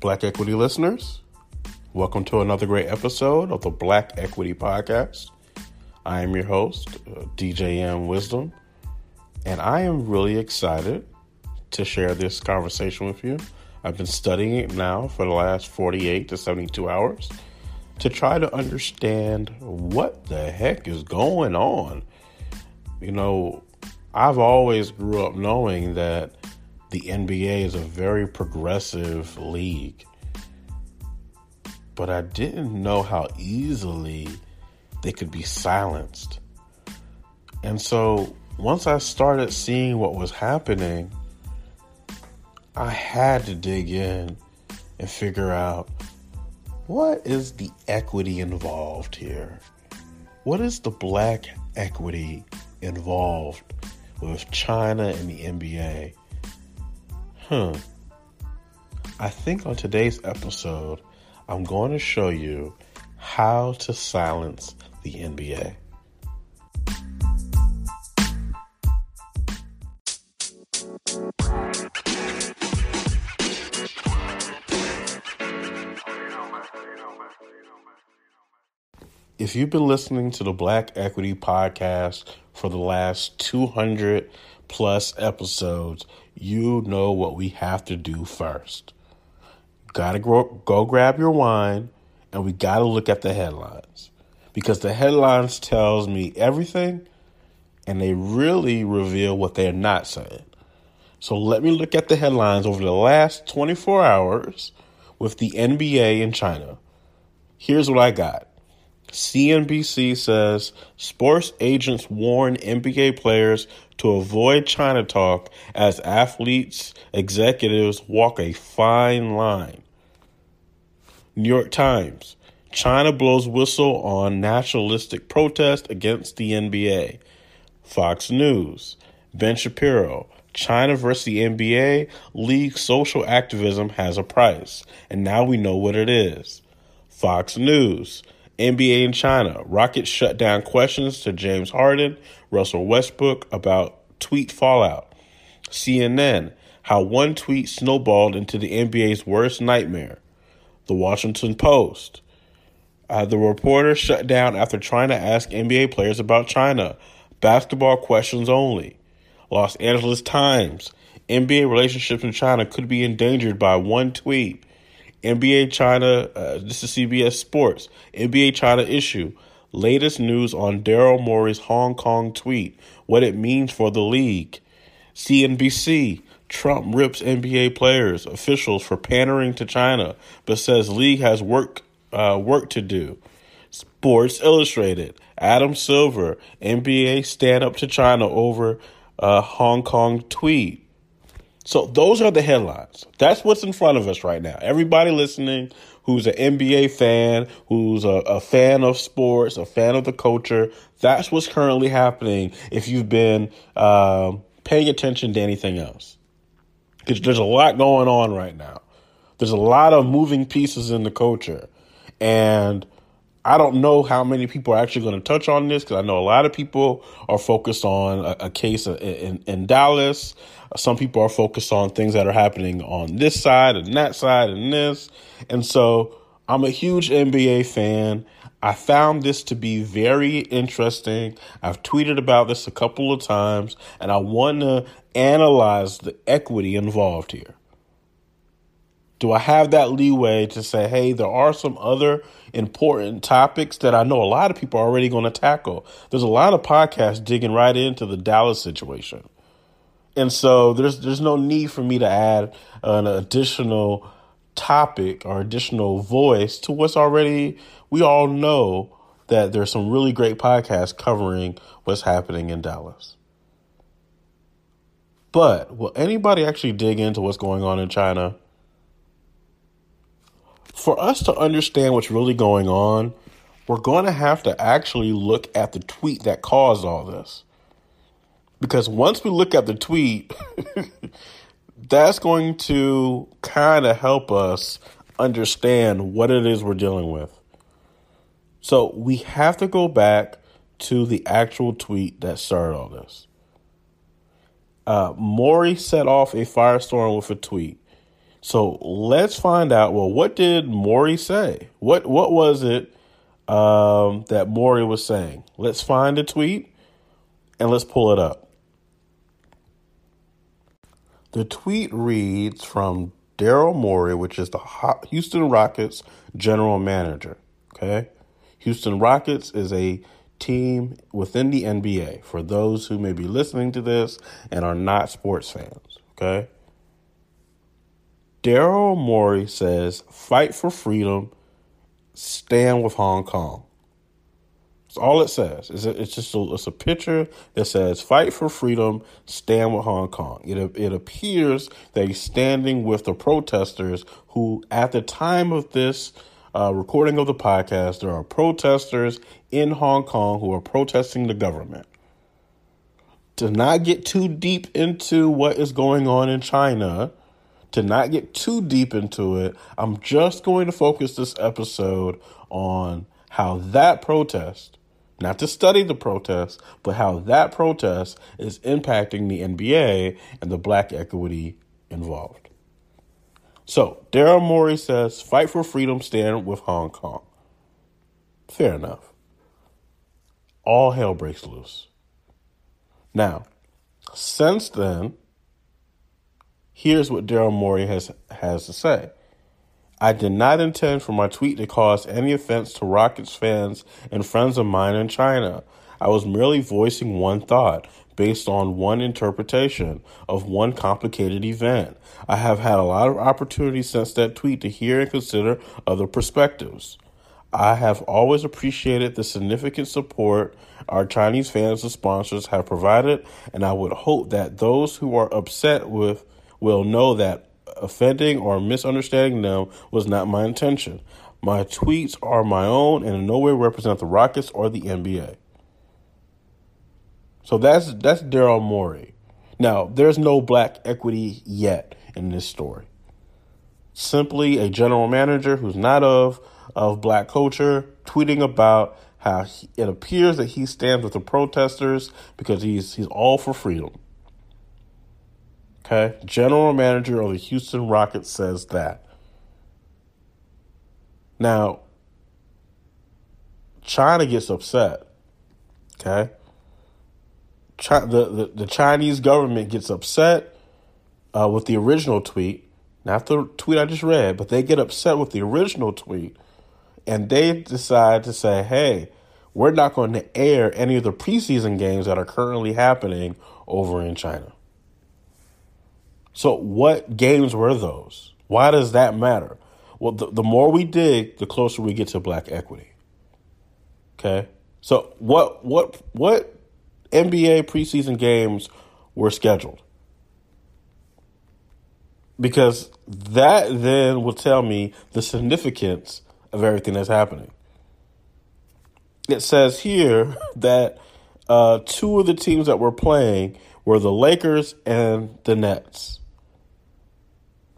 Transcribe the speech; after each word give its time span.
Black 0.00 0.24
Equity 0.24 0.54
listeners, 0.54 1.20
welcome 1.92 2.24
to 2.24 2.40
another 2.40 2.64
great 2.64 2.86
episode 2.86 3.52
of 3.52 3.60
the 3.60 3.68
Black 3.68 4.12
Equity 4.16 4.54
Podcast. 4.54 5.30
I 6.06 6.22
am 6.22 6.34
your 6.34 6.46
host, 6.46 6.88
uh, 7.06 7.24
DJM 7.36 8.06
Wisdom, 8.06 8.50
and 9.44 9.60
I 9.60 9.82
am 9.82 10.08
really 10.08 10.38
excited 10.38 11.06
to 11.72 11.84
share 11.84 12.14
this 12.14 12.40
conversation 12.40 13.08
with 13.08 13.22
you. 13.22 13.36
I've 13.84 13.98
been 13.98 14.06
studying 14.06 14.56
it 14.56 14.72
now 14.72 15.06
for 15.06 15.26
the 15.26 15.32
last 15.32 15.68
48 15.68 16.28
to 16.28 16.38
72 16.38 16.88
hours 16.88 17.28
to 17.98 18.08
try 18.08 18.38
to 18.38 18.52
understand 18.54 19.54
what 19.60 20.24
the 20.24 20.50
heck 20.50 20.88
is 20.88 21.02
going 21.02 21.54
on. 21.54 22.02
You 23.02 23.12
know, 23.12 23.62
I've 24.14 24.38
always 24.38 24.92
grew 24.92 25.26
up 25.26 25.34
knowing 25.34 25.92
that 25.96 26.39
the 26.90 27.00
NBA 27.00 27.64
is 27.64 27.74
a 27.74 27.80
very 27.80 28.26
progressive 28.26 29.38
league. 29.38 30.04
But 31.94 32.10
I 32.10 32.22
didn't 32.22 32.72
know 32.72 33.02
how 33.02 33.28
easily 33.38 34.28
they 35.02 35.12
could 35.12 35.30
be 35.30 35.42
silenced. 35.42 36.40
And 37.62 37.80
so 37.80 38.34
once 38.58 38.86
I 38.86 38.98
started 38.98 39.52
seeing 39.52 39.98
what 39.98 40.14
was 40.14 40.30
happening, 40.30 41.10
I 42.76 42.90
had 42.90 43.44
to 43.46 43.54
dig 43.54 43.90
in 43.90 44.36
and 44.98 45.10
figure 45.10 45.50
out 45.50 45.88
what 46.86 47.24
is 47.24 47.52
the 47.52 47.70
equity 47.86 48.40
involved 48.40 49.14
here? 49.14 49.60
What 50.44 50.60
is 50.60 50.80
the 50.80 50.90
black 50.90 51.44
equity 51.76 52.44
involved 52.80 53.62
with 54.20 54.50
China 54.50 55.04
and 55.04 55.30
the 55.30 55.44
NBA? 55.44 56.14
Hmm. 57.50 57.72
I 59.18 59.28
think 59.28 59.66
on 59.66 59.74
today's 59.74 60.20
episode, 60.22 61.00
I'm 61.48 61.64
going 61.64 61.90
to 61.90 61.98
show 61.98 62.28
you 62.28 62.76
how 63.16 63.72
to 63.80 63.92
silence 63.92 64.76
the 65.02 65.14
NBA. 65.14 65.74
If 79.40 79.56
you've 79.56 79.70
been 79.70 79.88
listening 79.88 80.30
to 80.32 80.44
the 80.44 80.52
Black 80.52 80.92
Equity 80.94 81.34
Podcast 81.34 82.32
for 82.54 82.70
the 82.70 82.78
last 82.78 83.40
200 83.40 84.30
plus 84.68 85.12
episodes, 85.18 86.06
you 86.34 86.82
know 86.86 87.12
what 87.12 87.36
we 87.36 87.48
have 87.50 87.84
to 87.86 87.96
do 87.96 88.24
first. 88.24 88.92
Gotta 89.92 90.18
go, 90.18 90.62
go 90.64 90.84
grab 90.84 91.18
your 91.18 91.30
wine 91.30 91.90
and 92.32 92.44
we 92.44 92.52
gotta 92.52 92.84
look 92.84 93.08
at 93.08 93.22
the 93.22 93.34
headlines 93.34 94.10
because 94.52 94.80
the 94.80 94.92
headlines 94.92 95.58
tells 95.58 96.08
me 96.08 96.32
everything 96.36 97.06
and 97.86 98.00
they 98.00 98.14
really 98.14 98.84
reveal 98.84 99.36
what 99.36 99.54
they're 99.54 99.72
not 99.72 100.06
saying. 100.06 100.44
So 101.18 101.36
let 101.36 101.62
me 101.62 101.70
look 101.70 101.94
at 101.94 102.08
the 102.08 102.16
headlines 102.16 102.66
over 102.66 102.82
the 102.82 102.92
last 102.92 103.46
24 103.46 104.04
hours 104.04 104.72
with 105.18 105.38
the 105.38 105.50
NBA 105.50 106.20
in 106.20 106.32
China. 106.32 106.78
Here's 107.58 107.90
what 107.90 107.98
I 107.98 108.10
got. 108.10 108.48
CNBC 109.10 110.16
says 110.16 110.72
sports 110.96 111.52
agents 111.60 112.08
warn 112.08 112.56
NBA 112.56 113.18
players 113.18 113.66
to 113.98 114.10
avoid 114.12 114.66
China 114.66 115.04
talk 115.04 115.50
as 115.74 116.00
athletes, 116.00 116.94
executives 117.12 118.02
walk 118.08 118.38
a 118.38 118.52
fine 118.52 119.34
line. 119.34 119.82
New 121.36 121.48
York 121.48 121.70
Times 121.70 122.36
China 122.72 123.12
blows 123.12 123.48
whistle 123.48 123.96
on 124.02 124.40
nationalistic 124.40 125.28
protest 125.28 125.90
against 125.90 126.36
the 126.36 126.52
NBA. 126.52 127.18
Fox 127.82 128.30
News 128.30 128.96
Ben 129.34 129.56
Shapiro 129.56 130.28
China 130.52 130.96
versus 130.96 131.24
the 131.24 131.38
NBA 131.38 132.08
league 132.34 132.76
social 132.76 133.24
activism 133.26 133.90
has 133.90 134.18
a 134.18 134.22
price, 134.22 134.84
and 135.08 135.22
now 135.22 135.44
we 135.44 135.56
know 135.56 135.76
what 135.76 135.96
it 135.96 136.08
is. 136.08 136.62
Fox 137.08 137.56
News 137.56 138.22
NBA 138.60 139.04
in 139.04 139.12
China. 139.12 139.62
Rockets 139.64 140.08
shut 140.08 140.36
down 140.36 140.62
questions 140.62 141.20
to 141.22 141.32
James 141.32 141.70
Harden, 141.70 142.16
Russell 142.50 142.86
Westbrook 142.86 143.46
about 143.52 143.98
tweet 144.20 144.52
fallout. 144.52 145.14
CNN. 145.70 146.52
How 146.82 147.02
one 147.02 147.34
tweet 147.34 147.68
snowballed 147.68 148.34
into 148.34 148.58
the 148.58 148.70
NBA's 148.70 149.26
worst 149.26 149.60
nightmare. 149.60 150.18
The 150.86 150.94
Washington 150.94 151.54
Post. 151.54 152.20
Uh, 153.08 153.24
the 153.24 153.38
reporter 153.38 153.94
shut 153.94 154.26
down 154.26 154.56
after 154.56 154.78
trying 154.78 155.08
to 155.08 155.16
ask 155.16 155.50
NBA 155.50 155.92
players 155.92 156.20
about 156.20 156.46
China. 156.46 156.96
Basketball 157.40 157.96
questions 157.96 158.48
only. 158.48 158.98
Los 159.50 159.76
Angeles 159.76 160.22
Times. 160.22 160.92
NBA 161.28 161.70
relationships 161.70 162.24
in 162.24 162.32
China 162.32 162.66
could 162.66 162.88
be 162.88 163.04
endangered 163.04 163.58
by 163.58 163.76
one 163.76 164.12
tweet. 164.12 164.64
NBA 165.22 165.70
China, 165.70 166.30
uh, 166.34 166.58
this 166.58 166.82
is 166.82 166.90
CBS 166.92 167.34
Sports. 167.34 167.88
NBA 168.14 168.54
China 168.54 168.82
issue. 168.82 169.32
Latest 169.72 170.18
news 170.18 170.54
on 170.54 170.82
Daryl 170.82 171.22
Morey's 171.22 171.58
Hong 171.58 171.94
Kong 171.94 172.32
tweet, 172.32 172.78
what 173.06 173.22
it 173.22 173.36
means 173.36 173.70
for 173.70 173.90
the 173.90 174.00
league. 174.00 174.60
CNBC. 175.14 176.22
Trump 176.48 176.96
rips 176.96 177.22
NBA 177.22 177.76
players, 177.76 178.26
officials 178.26 178.82
for 178.82 178.96
pandering 178.96 179.54
to 179.54 179.64
China, 179.64 180.16
but 180.46 180.58
says 180.58 180.88
league 180.88 181.20
has 181.20 181.40
work 181.40 181.82
uh, 182.12 182.40
work 182.42 182.70
to 182.70 182.82
do. 182.82 183.18
Sports 183.70 184.40
Illustrated. 184.40 185.14
Adam 185.38 185.76
Silver. 185.76 186.36
NBA 186.60 187.24
stand 187.24 187.62
up 187.62 187.76
to 187.76 187.86
China 187.86 188.28
over 188.28 188.80
uh, 189.20 189.40
Hong 189.40 189.84
Kong 189.84 190.22
tweet. 190.22 190.84
So 191.70 191.86
those 191.86 192.20
are 192.20 192.32
the 192.32 192.42
headlines. 192.42 193.06
That's 193.18 193.44
what's 193.44 193.62
in 193.62 193.72
front 193.72 193.96
of 193.96 194.08
us 194.08 194.24
right 194.24 194.42
now. 194.42 194.58
Everybody 194.60 195.12
listening 195.12 195.70
who's 196.02 196.26
an 196.26 196.34
NBA 196.34 196.90
fan, 196.90 197.46
who's 197.68 198.04
a, 198.04 198.08
a, 198.08 198.40
fan 198.40 198.82
of 198.82 198.98
sports, 198.98 199.56
a 199.56 199.64
fan 199.64 199.94
of 199.94 200.02
the 200.02 200.12
culture, 200.12 200.72
that's 201.00 201.30
what's 201.30 201.46
currently 201.46 201.86
happening 201.86 202.50
if 202.72 202.88
you've 202.88 203.08
been 203.08 203.52
um, 203.76 204.42
paying 204.64 204.88
attention 204.88 205.32
to 205.34 205.40
anything 205.40 205.78
else. 205.78 206.18
Because 206.98 207.20
there's 207.20 207.38
a 207.38 207.44
lot 207.44 207.78
going 207.78 208.08
on 208.08 208.34
right 208.34 208.56
now. 208.56 208.82
There's 209.38 209.52
a 209.52 209.56
lot 209.56 209.92
of 209.92 210.04
moving 210.06 210.46
pieces 210.46 210.90
in 210.90 211.04
the 211.04 211.10
culture. 211.12 211.68
And 212.18 212.84
I 213.44 213.56
don't 213.56 213.80
know 213.80 214.02
how 214.02 214.22
many 214.22 214.46
people 214.46 214.74
are 214.74 214.82
actually 214.82 215.02
going 215.02 215.14
to 215.14 215.20
touch 215.20 215.48
on 215.48 215.68
this 215.68 215.82
because 215.82 215.96
I 215.96 216.06
know 216.06 216.18
a 216.18 216.20
lot 216.20 216.44
of 216.44 216.52
people 216.52 217.04
are 217.28 217.38
focused 217.38 217.84
on 217.84 218.24
a, 218.24 218.46
a 218.46 218.50
case 218.50 218.86
in, 218.86 218.96
in, 218.96 219.42
in, 219.46 219.66
Dallas. 219.66 220.34
Some 220.76 220.96
people 220.98 221.22
are 221.22 221.28
focused 221.30 221.72
on 221.72 221.90
things 221.90 222.12
that 222.12 222.26
are 222.26 222.32
happening 222.32 222.82
on 222.82 223.16
this 223.16 223.40
side 223.40 223.76
and 223.76 223.94
that 223.94 224.14
side 224.14 224.50
and 224.50 224.70
this. 224.72 225.08
And 225.48 225.64
so 225.64 226.14
I'm 226.48 226.64
a 226.64 226.70
huge 226.70 227.08
NBA 227.08 227.66
fan. 227.66 228.26
I 228.62 228.74
found 228.74 229.22
this 229.22 229.42
to 229.44 229.54
be 229.54 229.82
very 229.82 230.40
interesting. 230.40 231.38
I've 231.62 231.82
tweeted 231.82 232.18
about 232.18 232.48
this 232.48 232.66
a 232.66 232.70
couple 232.70 233.10
of 233.10 233.22
times 233.22 233.74
and 234.00 234.12
I 234.12 234.18
want 234.18 234.60
to 234.60 234.84
analyze 235.14 235.98
the 235.98 236.14
equity 236.26 236.76
involved 236.76 237.32
here. 237.32 237.54
Do 239.20 239.32
I 239.32 239.38
have 239.38 239.70
that 239.70 239.92
leeway 239.92 240.46
to 240.46 240.62
say, 240.62 240.88
hey, 240.88 241.12
there 241.12 241.28
are 241.28 241.52
some 241.52 241.76
other 241.78 242.22
important 242.54 243.22
topics 243.22 243.76
that 243.78 243.94
I 243.94 244.02
know 244.02 244.20
a 244.20 244.24
lot 244.24 244.50
of 244.50 244.56
people 244.56 244.80
are 244.80 244.86
already 244.86 245.10
going 245.10 245.24
to 245.24 245.30
tackle? 245.30 245.86
There's 246.10 246.22
a 246.22 246.26
lot 246.28 246.54
of 246.54 246.62
podcasts 246.62 247.22
digging 247.22 247.52
right 247.52 247.76
into 247.76 248.06
the 248.06 248.16
Dallas 248.16 248.60
situation. 248.62 249.28
And 250.16 250.32
so 250.32 250.72
there's 250.72 251.00
there's 251.00 251.20
no 251.20 251.36
need 251.36 251.70
for 251.70 251.82
me 251.82 251.98
to 251.98 252.08
add 252.08 252.54
an 252.82 253.06
additional 253.06 254.10
topic 254.54 255.24
or 255.24 255.40
additional 255.40 256.00
voice 256.00 256.58
to 256.58 256.72
what's 256.72 256.96
already 256.96 257.56
we 257.90 258.02
all 258.02 258.26
know 258.26 258.96
that 259.28 259.52
there's 259.52 259.70
some 259.70 259.90
really 259.90 260.12
great 260.12 260.38
podcasts 260.38 260.96
covering 260.96 261.56
what's 261.84 262.02
happening 262.02 262.50
in 262.50 262.60
Dallas. 262.60 263.16
But 265.30 265.76
will 265.76 265.92
anybody 265.94 266.44
actually 266.44 266.72
dig 266.72 266.98
into 266.98 267.20
what's 267.20 267.36
going 267.36 267.62
on 267.62 267.78
in 267.78 267.88
China? 267.88 268.34
For 270.74 271.00
us 271.00 271.22
to 271.24 271.34
understand 271.34 271.94
what's 271.94 272.10
really 272.10 272.34
going 272.34 272.68
on, 272.68 273.12
we're 273.66 273.78
going 273.78 274.04
to 274.04 274.12
have 274.12 274.42
to 274.44 274.60
actually 274.60 275.12
look 275.12 275.48
at 275.56 275.72
the 275.72 275.80
tweet 275.80 276.24
that 276.24 276.42
caused 276.42 276.84
all 276.84 277.04
this. 277.04 277.44
Because 278.60 278.88
once 278.88 279.24
we 279.24 279.30
look 279.30 279.54
at 279.54 279.66
the 279.66 279.74
tweet, 279.74 280.32
that's 281.88 282.18
going 282.18 282.56
to 282.58 283.28
kind 283.42 283.86
of 283.86 283.96
help 283.96 284.30
us 284.30 284.78
understand 285.18 286.14
what 286.14 286.30
it 286.30 286.46
is 286.46 286.62
we're 286.62 286.74
dealing 286.74 287.10
with. 287.10 287.32
So 288.60 288.92
we 288.94 289.16
have 289.16 289.56
to 289.58 289.68
go 289.68 289.88
back 289.88 290.36
to 290.80 291.06
the 291.06 291.26
actual 291.26 291.74
tweet 291.74 292.20
that 292.20 292.38
started 292.38 292.76
all 292.76 292.88
this. 292.88 293.26
Uh, 294.86 295.14
Morey 295.16 295.76
set 295.76 296.06
off 296.06 296.34
a 296.34 296.38
firestorm 296.38 297.16
with 297.16 297.30
a 297.30 297.34
tweet 297.34 297.79
So 298.40 298.78
let's 298.80 299.38
find 299.38 299.72
out. 299.72 299.92
Well, 299.92 300.10
what 300.10 300.34
did 300.34 300.66
Morey 300.66 301.16
say? 301.16 301.68
What 301.78 302.06
what 302.06 302.32
was 302.32 302.62
it 302.62 302.94
um, 303.48 304.24
that 304.28 304.48
Morey 304.48 304.84
was 304.84 305.04
saying? 305.04 305.44
Let's 305.58 305.82
find 305.82 306.18
a 306.18 306.24
tweet 306.24 306.74
and 307.58 307.70
let's 307.70 307.84
pull 307.84 308.12
it 308.12 308.18
up. 308.18 308.48
The 311.32 311.44
tweet 311.44 311.92
reads 311.92 312.64
from 312.64 313.12
Daryl 313.38 313.74
Morey, 313.74 314.14
which 314.14 314.38
is 314.38 314.50
the 314.50 314.60
Houston 315.10 315.48
Rockets 315.48 316.02
general 316.34 316.78
manager. 316.78 317.36
Okay, 317.74 318.08
Houston 318.58 318.98
Rockets 318.98 319.50
is 319.52 319.72
a 319.72 320.00
team 320.38 320.96
within 321.12 321.50
the 321.50 321.64
NBA. 321.64 322.24
For 322.24 322.42
those 322.42 322.86
who 322.86 322.98
may 322.98 323.12
be 323.12 323.24
listening 323.24 323.70
to 323.72 323.82
this 323.82 324.18
and 324.50 324.64
are 324.64 324.74
not 324.74 325.10
sports 325.10 325.50
fans, 325.50 325.98
okay. 326.12 326.48
Daryl 328.42 328.96
Morey 328.96 329.46
says, 329.46 330.02
fight 330.10 330.54
for 330.54 330.70
freedom, 330.70 331.30
stand 332.14 332.82
with 332.82 332.94
Hong 332.94 333.24
Kong. 333.24 333.64
That's 334.88 334.96
all 334.96 335.22
it 335.22 335.28
says. 335.28 335.70
It's, 335.70 336.14
just 336.14 336.34
a, 336.34 336.54
it's 336.54 336.66
a 336.66 336.72
picture 336.72 337.28
that 337.54 337.66
says, 337.66 338.00
fight 338.00 338.32
for 338.32 338.48
freedom, 338.48 339.02
stand 339.24 339.74
with 339.74 339.84
Hong 339.84 340.08
Kong. 340.08 340.40
It, 340.42 340.58
it 340.76 340.92
appears 340.92 341.70
that 341.92 342.08
he's 342.08 342.20
standing 342.20 342.82
with 342.82 343.04
the 343.04 343.14
protesters 343.14 344.04
who, 344.28 344.64
at 344.70 344.90
the 344.90 345.00
time 345.00 345.52
of 345.52 345.70
this 345.72 346.12
uh, 346.56 346.72
recording 346.74 347.18
of 347.18 347.28
the 347.28 347.34
podcast, 347.34 348.00
there 348.00 348.10
are 348.10 348.24
protesters 348.24 349.20
in 349.52 349.72
Hong 349.72 350.02
Kong 350.02 350.40
who 350.40 350.52
are 350.52 350.60
protesting 350.60 351.28
the 351.28 351.34
government. 351.34 351.86
To 353.36 353.50
not 353.50 353.84
get 353.84 354.04
too 354.04 354.26
deep 354.26 354.66
into 354.74 355.28
what 355.28 355.56
is 355.56 355.70
going 355.72 356.08
on 356.08 356.28
in 356.28 356.40
China, 356.40 357.12
to 357.72 357.82
not 357.82 358.10
get 358.10 358.34
too 358.34 358.62
deep 358.62 358.94
into 358.94 359.36
it, 359.38 359.56
I'm 359.78 360.00
just 360.00 360.44
going 360.44 360.66
to 360.66 360.72
focus 360.72 361.16
this 361.16 361.34
episode 361.38 362.20
on 362.48 363.06
how 363.30 363.58
that 363.58 364.02
protest, 364.02 364.78
not 365.20 365.38
to 365.38 365.46
study 365.46 365.82
the 365.82 365.94
protest, 365.94 366.60
but 366.82 366.92
how 366.92 367.20
that 367.20 367.52
protest 367.52 368.18
is 368.38 368.58
impacting 368.60 369.28
the 369.28 369.42
NBA 369.42 370.18
and 370.40 370.50
the 370.50 370.58
black 370.58 370.92
equity 370.92 371.56
involved. 371.90 372.48
So, 373.66 374.04
Daryl 374.10 374.42
Morey 374.42 374.76
says, 374.76 375.22
fight 375.22 375.48
for 375.48 375.62
freedom, 375.62 376.00
stand 376.00 376.44
with 376.44 376.60
Hong 376.60 376.90
Kong. 376.90 377.22
Fair 378.48 378.74
enough. 378.74 379.12
All 380.64 380.90
hell 380.90 381.14
breaks 381.14 381.46
loose. 381.46 381.86
Now, 383.14 383.44
since 384.14 384.68
then, 384.68 385.14
Here's 386.82 387.10
what 387.10 387.26
Daryl 387.26 387.52
Morey 387.52 387.84
has, 387.84 388.10
has 388.30 388.64
to 388.64 388.72
say. 388.72 389.10
I 390.00 390.14
did 390.14 390.32
not 390.32 390.60
intend 390.60 391.02
for 391.02 391.12
my 391.12 391.28
tweet 391.28 391.58
to 391.58 391.66
cause 391.66 392.06
any 392.06 392.32
offense 392.32 392.72
to 392.72 392.86
Rockets 392.86 393.34
fans 393.34 393.84
and 394.10 394.24
friends 394.24 394.56
of 394.56 394.64
mine 394.64 394.94
in 394.94 395.08
China. 395.08 395.62
I 396.00 396.08
was 396.08 396.24
merely 396.24 396.62
voicing 396.62 397.18
one 397.18 397.42
thought 397.42 397.86
based 398.16 398.48
on 398.48 398.78
one 398.78 399.02
interpretation 399.02 400.00
of 400.26 400.46
one 400.46 400.72
complicated 400.72 401.44
event. 401.44 401.98
I 402.26 402.36
have 402.36 402.60
had 402.60 402.78
a 402.78 402.82
lot 402.82 403.10
of 403.10 403.18
opportunities 403.18 403.90
since 403.90 404.14
that 404.14 404.34
tweet 404.34 404.62
to 404.62 404.70
hear 404.70 405.02
and 405.02 405.10
consider 405.10 405.58
other 405.86 406.06
perspectives. 406.06 406.96
I 407.52 407.74
have 407.74 408.00
always 408.02 408.42
appreciated 408.42 409.16
the 409.16 409.24
significant 409.24 409.86
support 409.86 410.56
our 410.88 411.04
Chinese 411.04 411.50
fans 411.50 411.82
and 411.82 411.92
sponsors 411.92 412.46
have 412.46 412.64
provided, 412.64 413.26
and 413.52 413.66
I 413.66 413.74
would 413.74 413.92
hope 413.92 414.30
that 414.30 414.56
those 414.56 414.96
who 414.96 415.14
are 415.16 415.32
upset 415.34 415.90
with 415.90 416.24
will 416.60 416.84
know 416.84 417.14
that 417.14 417.50
offending 417.76 418.38
or 418.38 418.60
misunderstanding 418.60 419.42
them 419.42 419.70
was 419.90 420.06
not 420.06 420.28
my 420.28 420.44
intention. 420.44 421.00
My 421.42 421.64
tweets 421.64 422.16
are 422.22 422.44
my 422.44 422.66
own 422.66 423.02
and 423.02 423.16
in 423.16 423.26
no 423.26 423.38
way 423.38 423.52
represent 423.52 423.98
the 423.98 424.06
Rockets 424.06 424.50
or 424.50 424.68
the 424.68 424.82
NBA. 424.82 425.36
So 427.42 427.58
that's 427.58 427.94
that's 427.94 428.22
Daryl 428.22 428.62
Morey. 428.62 429.14
Now, 429.58 429.90
there's 429.92 430.18
no 430.18 430.40
black 430.40 430.78
equity 430.84 431.42
yet 431.44 431.94
in 432.14 432.30
this 432.30 432.46
story. 432.46 432.86
Simply 433.92 434.58
a 434.58 434.68
general 434.68 435.08
manager 435.08 435.56
who's 435.56 435.76
not 435.76 436.02
of 436.02 436.40
of 436.76 437.00
black 437.00 437.28
culture 437.28 437.86
tweeting 438.04 438.42
about 438.42 438.96
how 439.18 439.44
he, 439.44 439.68
it 439.76 439.88
appears 439.88 440.36
that 440.36 440.46
he 440.46 440.64
stands 440.66 441.02
with 441.02 441.12
the 441.12 441.20
protesters 441.20 442.12
because 442.36 442.62
he's 442.62 442.94
he's 442.94 443.06
all 443.06 443.38
for 443.38 443.52
freedom. 443.52 443.92
Okay. 445.90 446.16
General 446.24 446.72
manager 446.72 447.20
of 447.20 447.32
the 447.32 447.36
Houston 447.36 447.88
Rockets 447.88 448.30
says 448.30 448.66
that. 448.66 449.04
Now, 451.38 451.80
China 453.82 454.24
gets 454.24 454.50
upset. 454.50 455.08
Okay. 456.00 456.30
China, 457.76 458.06
the, 458.06 458.24
the, 458.26 458.46
the 458.54 458.66
Chinese 458.66 459.18
government 459.20 459.70
gets 459.70 459.90
upset 459.90 460.54
uh, 461.34 461.48
with 461.48 461.66
the 461.66 461.76
original 461.76 462.20
tweet, 462.20 462.70
not 463.04 463.26
the 463.26 463.48
tweet 463.56 463.78
I 463.78 463.86
just 463.86 464.02
read, 464.02 464.36
but 464.36 464.48
they 464.48 464.62
get 464.62 464.78
upset 464.78 465.18
with 465.18 465.30
the 465.30 465.40
original 465.42 465.92
tweet 465.92 466.36
and 467.06 467.28
they 467.28 467.62
decide 467.62 468.22
to 468.24 468.32
say, 468.32 468.62
hey, 468.62 469.10
we're 469.54 469.70
not 469.72 469.94
going 469.94 470.12
to 470.12 470.36
air 470.36 470.72
any 470.76 470.96
of 470.96 471.02
the 471.02 471.12
preseason 471.12 471.78
games 471.78 472.06
that 472.06 472.18
are 472.18 472.24
currently 472.24 472.74
happening 472.74 473.34
over 473.66 474.02
in 474.02 474.14
China. 474.14 474.52
So, 476.32 476.54
what 476.54 477.16
games 477.16 477.54
were 477.54 477.74
those? 477.74 478.34
Why 478.46 478.70
does 478.70 478.92
that 478.92 479.16
matter? 479.16 479.56
Well, 479.98 480.12
the, 480.12 480.30
the 480.30 480.42
more 480.42 480.72
we 480.72 480.84
dig, 480.84 481.38
the 481.38 481.46
closer 481.46 481.82
we 481.82 481.92
get 481.92 482.08
to 482.08 482.20
black 482.20 482.50
equity. 482.50 482.92
Okay? 484.18 484.48
So, 484.80 485.14
what 485.18 485.64
what 485.64 486.00
what 486.12 486.54
NBA 487.12 487.64
preseason 487.64 488.18
games 488.18 488.68
were 489.14 489.30
scheduled? 489.30 489.82
Because 492.38 492.90
that 493.06 493.68
then 493.82 494.22
will 494.22 494.32
tell 494.32 494.62
me 494.62 494.94
the 495.12 495.20
significance 495.20 496.22
of 496.52 496.64
everything 496.64 496.94
that's 496.94 497.08
happening. 497.08 497.50
It 499.28 499.40
says 499.40 499.80
here 499.80 500.36
that 500.56 500.98
uh, 501.48 501.80
two 501.84 502.20
of 502.20 502.26
the 502.26 502.34
teams 502.34 502.66
that 502.66 502.78
were 502.78 502.92
playing 502.92 503.58
were 503.84 503.98
the 503.98 504.12
Lakers 504.12 504.74
and 504.86 505.36
the 505.44 505.56
Nets. 505.56 506.19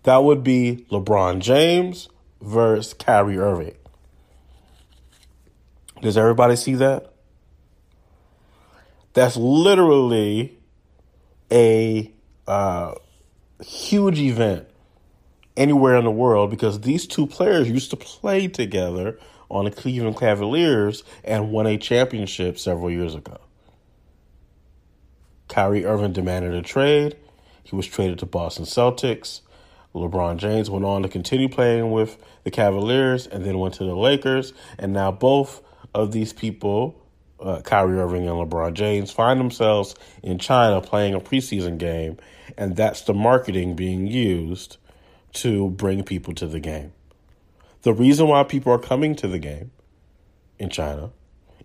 That 0.04 0.24
would 0.24 0.42
be 0.42 0.86
LeBron 0.90 1.40
James 1.40 2.08
versus 2.40 2.94
Kyrie 2.94 3.38
Irving. 3.38 3.76
Does 6.00 6.16
everybody 6.16 6.56
see 6.56 6.74
that? 6.74 7.12
That's 9.14 9.36
literally 9.36 10.58
a 11.52 12.10
uh, 12.46 12.94
huge 13.64 14.18
event 14.18 14.66
anywhere 15.56 15.96
in 15.96 16.04
the 16.04 16.10
world 16.10 16.50
because 16.50 16.80
these 16.80 17.06
two 17.06 17.26
players 17.26 17.68
used 17.68 17.90
to 17.90 17.96
play 17.96 18.48
together 18.48 19.18
on 19.50 19.66
the 19.66 19.70
Cleveland 19.70 20.18
Cavaliers 20.18 21.04
and 21.22 21.52
won 21.52 21.66
a 21.66 21.76
championship 21.76 22.58
several 22.58 22.90
years 22.90 23.14
ago. 23.14 23.38
Kyrie 25.48 25.84
Irving 25.84 26.14
demanded 26.14 26.54
a 26.54 26.62
trade. 26.62 27.16
He 27.62 27.76
was 27.76 27.86
traded 27.86 28.18
to 28.20 28.26
Boston 28.26 28.64
Celtics. 28.64 29.42
LeBron 29.94 30.38
James 30.38 30.70
went 30.70 30.84
on 30.84 31.02
to 31.02 31.08
continue 31.08 31.48
playing 31.48 31.90
with 31.90 32.16
the 32.44 32.50
Cavaliers 32.50 33.26
and 33.26 33.44
then 33.44 33.58
went 33.58 33.74
to 33.74 33.84
the 33.84 33.94
Lakers. 33.94 34.52
And 34.78 34.92
now 34.92 35.12
both 35.12 35.62
of 35.94 36.12
these 36.12 36.32
people, 36.32 36.98
uh, 37.40 37.60
Kyrie 37.60 37.98
Irving 37.98 38.28
and 38.28 38.36
LeBron 38.36 38.74
James, 38.74 39.10
find 39.10 39.38
themselves 39.38 39.94
in 40.22 40.38
China 40.38 40.80
playing 40.80 41.14
a 41.14 41.20
preseason 41.20 41.78
game. 41.78 42.16
And 42.56 42.76
that's 42.76 43.02
the 43.02 43.14
marketing 43.14 43.76
being 43.76 44.06
used 44.06 44.78
to 45.34 45.70
bring 45.70 46.04
people 46.04 46.34
to 46.34 46.46
the 46.46 46.60
game. 46.60 46.92
The 47.82 47.92
reason 47.92 48.28
why 48.28 48.44
people 48.44 48.72
are 48.72 48.78
coming 48.78 49.14
to 49.16 49.28
the 49.28 49.38
game 49.38 49.72
in 50.58 50.70
China 50.70 51.10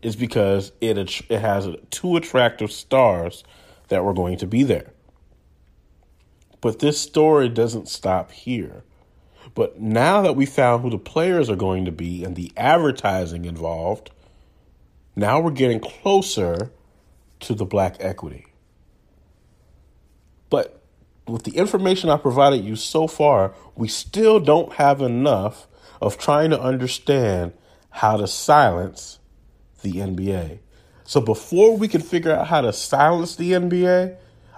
is 0.02 0.16
because 0.16 0.72
it, 0.82 0.98
it 1.30 1.40
has 1.40 1.68
two 1.92 2.18
attractive 2.18 2.72
stars 2.72 3.44
that 3.90 4.04
were 4.04 4.14
going 4.14 4.38
to 4.38 4.48
be 4.48 4.64
there. 4.64 4.92
But 6.62 6.80
this 6.80 7.00
story 7.00 7.50
doesn't 7.50 7.88
stop 7.88 8.32
here. 8.32 8.84
But 9.54 9.80
now 9.80 10.22
that 10.22 10.36
we 10.36 10.46
found 10.46 10.82
who 10.82 10.90
the 10.90 10.98
players 10.98 11.50
are 11.50 11.56
going 11.56 11.86
to 11.86 11.92
be 11.92 12.24
and 12.24 12.36
the 12.36 12.52
advertising 12.58 13.46
involved, 13.46 14.12
now 15.16 15.40
we're 15.40 15.52
getting 15.52 15.80
closer 15.80 16.72
to 17.40 17.54
the 17.54 17.66
black 17.66 17.98
equity. 18.00 18.48
But 20.50 20.82
with 21.28 21.44
the 21.44 21.58
information 21.58 22.10
I 22.10 22.18
provided 22.18 22.64
you 22.64 22.76
so 22.76 23.08
far, 23.08 23.54
we 23.76 23.88
still 23.88 24.40
don't 24.40 24.74
have 24.74 25.02
enough 25.02 25.68
of 26.02 26.18
trying 26.18 26.52
to 26.52 26.62
understand 26.62 27.54
how 27.90 28.18
to 28.18 28.28
silence 28.28 29.20
the 29.82 29.94
NBA. 29.94 30.60
So 31.04 31.22
before 31.22 31.78
we 31.78 31.88
can 31.88 32.02
figure 32.02 32.32
out 32.32 32.48
how 32.48 32.62
to 32.62 32.74
silence 32.74 33.36
the 33.36 33.54
NBA, 33.54 34.18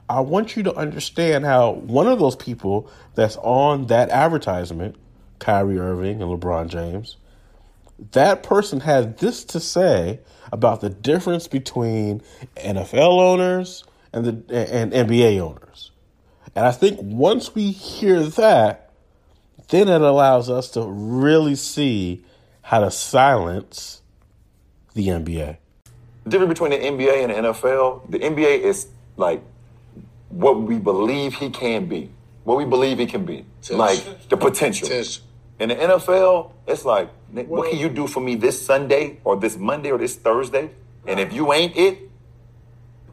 I 0.09 0.21
want 0.21 0.57
you 0.57 0.63
to 0.63 0.73
understand 0.73 1.45
how 1.45 1.73
one 1.73 2.07
of 2.07 2.17
those 2.17 2.35
people 2.35 2.89
that's 3.13 3.37
on 3.37 3.87
that 3.87 4.09
advertisement, 4.09 4.95
Kyrie 5.37 5.77
Irving 5.77 6.21
and 6.21 6.31
LeBron 6.31 6.67
James, 6.67 7.17
that 8.13 8.41
person 8.41 8.79
had 8.79 9.19
this 9.19 9.43
to 9.45 9.59
say 9.59 10.19
about 10.51 10.81
the 10.81 10.89
difference 10.89 11.47
between 11.47 12.23
NFL 12.57 13.21
owners 13.21 13.83
and 14.11 14.25
the 14.25 14.71
and 14.71 14.91
NBA 14.91 15.39
owners. 15.39 15.91
And 16.55 16.65
I 16.65 16.71
think 16.71 16.99
once 17.01 17.53
we 17.53 17.69
hear 17.69 18.23
that, 18.23 18.89
then 19.67 19.87
it 19.87 20.01
allows 20.01 20.49
us 20.49 20.71
to 20.71 20.81
really 20.81 21.55
see 21.55 22.23
how 22.63 22.79
to 22.79 22.89
silence 22.89 24.01
the 24.95 25.07
NBA. 25.07 25.57
The 26.23 26.29
difference 26.29 26.49
between 26.49 26.71
the 26.71 26.77
NBA 26.77 27.23
and 27.23 27.31
the 27.31 27.49
NFL, 27.49 28.09
the 28.09 28.19
NBA 28.19 28.61
is 28.61 28.87
like 29.15 29.43
what 30.29 30.61
we 30.61 30.77
believe 30.79 31.35
he 31.35 31.49
can 31.49 31.85
be, 31.85 32.11
what 32.43 32.57
we 32.57 32.65
believe 32.65 32.99
he 32.99 33.05
can 33.05 33.25
be, 33.25 33.45
like 33.71 34.29
the 34.29 34.37
potential. 34.37 34.87
potential. 34.87 35.23
In 35.59 35.69
the 35.69 35.75
NFL, 35.75 36.51
it's 36.67 36.85
like, 36.85 37.09
what 37.31 37.69
can 37.69 37.79
you 37.79 37.89
do 37.89 38.07
for 38.07 38.21
me 38.21 38.35
this 38.35 38.63
Sunday 38.65 39.19
or 39.23 39.35
this 39.35 39.57
Monday 39.57 39.91
or 39.91 39.97
this 39.97 40.15
Thursday? 40.15 40.69
And 41.05 41.19
if 41.19 41.33
you 41.33 41.51
ain't 41.51 41.75
it, 41.75 42.09